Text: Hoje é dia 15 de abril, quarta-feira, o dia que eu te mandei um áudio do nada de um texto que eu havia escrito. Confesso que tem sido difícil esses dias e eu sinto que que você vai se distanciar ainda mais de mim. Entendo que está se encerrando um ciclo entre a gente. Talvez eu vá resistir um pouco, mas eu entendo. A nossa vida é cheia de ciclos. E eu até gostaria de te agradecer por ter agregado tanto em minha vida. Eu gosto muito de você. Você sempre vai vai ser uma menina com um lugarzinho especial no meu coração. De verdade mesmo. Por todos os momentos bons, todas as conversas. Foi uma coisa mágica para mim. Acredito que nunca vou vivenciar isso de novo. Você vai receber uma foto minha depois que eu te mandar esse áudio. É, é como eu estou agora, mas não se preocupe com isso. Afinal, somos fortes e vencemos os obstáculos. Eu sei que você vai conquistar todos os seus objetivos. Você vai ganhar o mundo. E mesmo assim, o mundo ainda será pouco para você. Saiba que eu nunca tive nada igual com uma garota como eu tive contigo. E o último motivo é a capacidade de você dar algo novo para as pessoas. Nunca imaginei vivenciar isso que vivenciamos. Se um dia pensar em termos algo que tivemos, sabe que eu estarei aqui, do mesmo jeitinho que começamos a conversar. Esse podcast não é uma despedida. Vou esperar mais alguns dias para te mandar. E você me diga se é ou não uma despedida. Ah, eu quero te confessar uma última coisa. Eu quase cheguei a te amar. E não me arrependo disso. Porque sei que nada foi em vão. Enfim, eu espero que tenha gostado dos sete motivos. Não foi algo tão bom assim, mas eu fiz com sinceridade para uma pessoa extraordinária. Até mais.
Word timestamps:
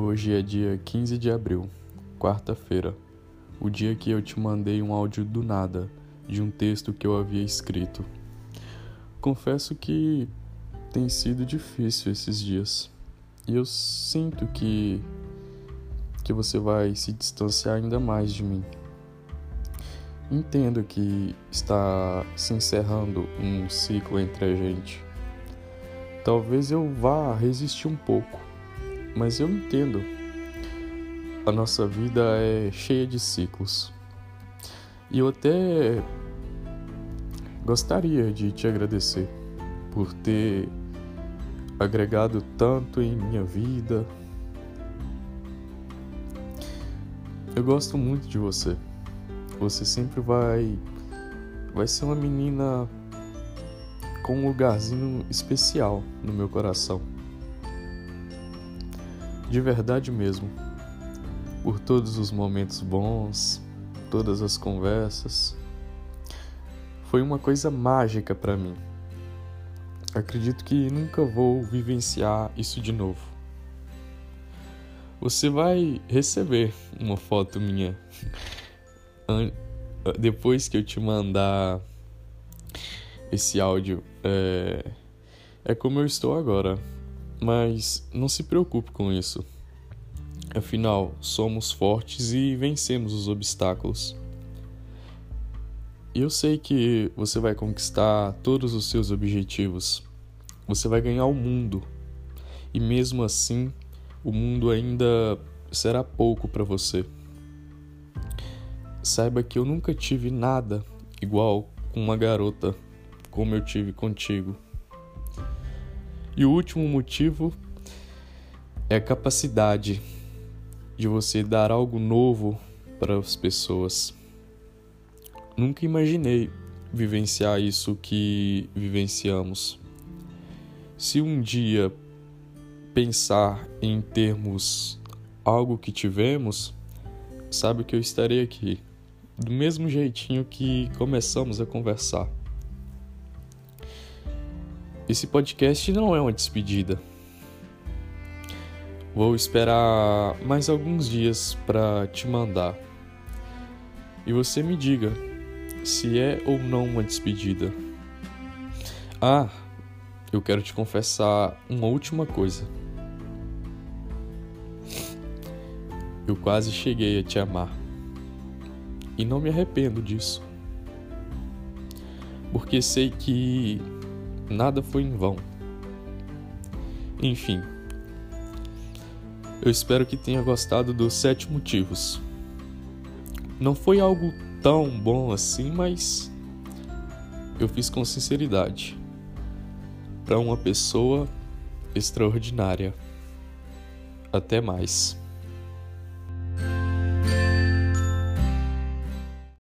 Hoje 0.00 0.32
é 0.32 0.40
dia 0.40 0.80
15 0.84 1.18
de 1.18 1.28
abril, 1.28 1.68
quarta-feira, 2.20 2.96
o 3.58 3.68
dia 3.68 3.96
que 3.96 4.12
eu 4.12 4.22
te 4.22 4.38
mandei 4.38 4.80
um 4.80 4.92
áudio 4.92 5.24
do 5.24 5.42
nada 5.42 5.90
de 6.24 6.40
um 6.40 6.52
texto 6.52 6.92
que 6.92 7.04
eu 7.04 7.16
havia 7.16 7.42
escrito. 7.42 8.04
Confesso 9.20 9.74
que 9.74 10.28
tem 10.92 11.08
sido 11.08 11.44
difícil 11.44 12.12
esses 12.12 12.40
dias 12.40 12.88
e 13.48 13.56
eu 13.56 13.64
sinto 13.64 14.46
que 14.46 15.02
que 16.22 16.32
você 16.32 16.60
vai 16.60 16.94
se 16.94 17.12
distanciar 17.12 17.74
ainda 17.74 17.98
mais 17.98 18.32
de 18.32 18.44
mim. 18.44 18.62
Entendo 20.30 20.84
que 20.84 21.34
está 21.50 22.24
se 22.36 22.54
encerrando 22.54 23.28
um 23.40 23.68
ciclo 23.68 24.20
entre 24.20 24.44
a 24.44 24.54
gente. 24.54 25.04
Talvez 26.24 26.70
eu 26.70 26.88
vá 26.88 27.34
resistir 27.34 27.88
um 27.88 27.96
pouco, 27.96 28.38
mas 29.18 29.40
eu 29.40 29.50
entendo. 29.50 30.00
A 31.44 31.50
nossa 31.50 31.86
vida 31.86 32.20
é 32.38 32.70
cheia 32.70 33.04
de 33.04 33.18
ciclos. 33.18 33.92
E 35.10 35.18
eu 35.18 35.28
até 35.28 36.02
gostaria 37.64 38.32
de 38.32 38.52
te 38.52 38.68
agradecer 38.68 39.28
por 39.90 40.12
ter 40.12 40.68
agregado 41.80 42.42
tanto 42.56 43.02
em 43.02 43.16
minha 43.16 43.42
vida. 43.42 44.06
Eu 47.56 47.64
gosto 47.64 47.98
muito 47.98 48.28
de 48.28 48.38
você. 48.38 48.76
Você 49.58 49.84
sempre 49.84 50.20
vai 50.20 50.78
vai 51.74 51.86
ser 51.86 52.04
uma 52.04 52.14
menina 52.14 52.88
com 54.22 54.36
um 54.36 54.48
lugarzinho 54.48 55.24
especial 55.28 56.04
no 56.22 56.32
meu 56.32 56.48
coração. 56.48 57.17
De 59.50 59.60
verdade 59.60 60.10
mesmo. 60.10 60.50
Por 61.62 61.80
todos 61.80 62.18
os 62.18 62.30
momentos 62.30 62.80
bons, 62.80 63.62
todas 64.10 64.42
as 64.42 64.56
conversas. 64.56 65.56
Foi 67.04 67.22
uma 67.22 67.38
coisa 67.38 67.70
mágica 67.70 68.34
para 68.34 68.56
mim. 68.56 68.74
Acredito 70.14 70.64
que 70.64 70.90
nunca 70.90 71.24
vou 71.24 71.62
vivenciar 71.62 72.50
isso 72.56 72.80
de 72.80 72.92
novo. 72.92 73.20
Você 75.20 75.48
vai 75.48 76.00
receber 76.06 76.72
uma 77.00 77.16
foto 77.16 77.60
minha 77.60 77.98
depois 80.18 80.68
que 80.68 80.76
eu 80.76 80.84
te 80.84 81.00
mandar 81.00 81.80
esse 83.32 83.60
áudio. 83.60 84.02
É, 84.22 84.84
é 85.64 85.74
como 85.74 86.00
eu 86.00 86.06
estou 86.06 86.38
agora, 86.38 86.78
mas 87.40 88.06
não 88.12 88.28
se 88.28 88.42
preocupe 88.42 88.90
com 88.90 89.12
isso. 89.12 89.44
Afinal, 90.54 91.14
somos 91.20 91.70
fortes 91.70 92.32
e 92.32 92.56
vencemos 92.56 93.12
os 93.12 93.28
obstáculos. 93.28 94.16
Eu 96.14 96.30
sei 96.30 96.58
que 96.58 97.12
você 97.14 97.38
vai 97.38 97.54
conquistar 97.54 98.32
todos 98.42 98.74
os 98.74 98.90
seus 98.90 99.10
objetivos. 99.10 100.02
Você 100.66 100.88
vai 100.88 101.00
ganhar 101.00 101.26
o 101.26 101.34
mundo. 101.34 101.82
E 102.72 102.80
mesmo 102.80 103.22
assim, 103.22 103.72
o 104.24 104.32
mundo 104.32 104.70
ainda 104.70 105.38
será 105.70 106.02
pouco 106.02 106.48
para 106.48 106.64
você. 106.64 107.04
Saiba 109.02 109.42
que 109.42 109.58
eu 109.58 109.64
nunca 109.64 109.94
tive 109.94 110.30
nada 110.30 110.84
igual 111.22 111.68
com 111.92 112.02
uma 112.02 112.16
garota 112.16 112.74
como 113.30 113.54
eu 113.54 113.64
tive 113.64 113.92
contigo. 113.92 114.56
E 116.38 116.44
o 116.44 116.52
último 116.52 116.86
motivo 116.86 117.52
é 118.88 118.94
a 118.94 119.00
capacidade 119.00 120.00
de 120.96 121.08
você 121.08 121.42
dar 121.42 121.72
algo 121.72 121.98
novo 121.98 122.56
para 123.00 123.18
as 123.18 123.34
pessoas. 123.34 124.14
Nunca 125.56 125.84
imaginei 125.84 126.48
vivenciar 126.92 127.60
isso 127.60 127.98
que 128.00 128.70
vivenciamos. 128.72 129.80
Se 130.96 131.20
um 131.20 131.40
dia 131.40 131.92
pensar 132.94 133.68
em 133.82 134.00
termos 134.00 135.00
algo 135.44 135.76
que 135.76 135.90
tivemos, 135.90 136.72
sabe 137.50 137.82
que 137.82 137.96
eu 137.96 138.00
estarei 138.00 138.42
aqui, 138.42 138.80
do 139.36 139.50
mesmo 139.50 139.88
jeitinho 139.88 140.44
que 140.44 140.88
começamos 140.96 141.60
a 141.60 141.66
conversar. 141.66 142.30
Esse 145.08 145.26
podcast 145.26 145.90
não 145.90 146.14
é 146.14 146.20
uma 146.20 146.32
despedida. 146.32 147.00
Vou 149.14 149.34
esperar 149.34 150.36
mais 150.44 150.68
alguns 150.68 151.08
dias 151.08 151.56
para 151.66 152.06
te 152.08 152.28
mandar. 152.28 152.76
E 154.26 154.32
você 154.34 154.62
me 154.62 154.76
diga 154.76 155.10
se 155.82 156.18
é 156.18 156.42
ou 156.44 156.58
não 156.58 156.84
uma 156.84 157.02
despedida. 157.02 157.72
Ah, 159.18 159.48
eu 160.30 160.42
quero 160.42 160.60
te 160.60 160.74
confessar 160.74 161.58
uma 161.70 161.86
última 161.86 162.26
coisa. 162.26 162.68
Eu 166.26 166.36
quase 166.36 166.70
cheguei 166.70 167.18
a 167.20 167.22
te 167.22 167.38
amar. 167.38 167.74
E 169.16 169.24
não 169.24 169.40
me 169.40 169.48
arrependo 169.48 170.02
disso. 170.02 170.42
Porque 172.52 172.82
sei 172.82 173.10
que 173.10 173.80
nada 174.48 174.82
foi 174.82 175.02
em 175.02 175.16
vão. 175.16 175.36
Enfim, 177.22 177.60
eu 179.60 179.70
espero 179.70 180.06
que 180.06 180.16
tenha 180.16 180.40
gostado 180.42 180.94
dos 180.94 181.14
sete 181.14 181.50
motivos. 181.50 182.20
Não 183.58 183.74
foi 183.74 183.98
algo 183.98 184.32
tão 184.62 184.88
bom 184.88 185.32
assim, 185.32 185.70
mas 185.70 186.30
eu 187.58 187.68
fiz 187.68 187.90
com 187.90 188.04
sinceridade 188.04 188.96
para 190.24 190.38
uma 190.38 190.56
pessoa 190.56 191.26
extraordinária. 191.94 192.94
Até 194.32 194.60
mais. 194.60 195.18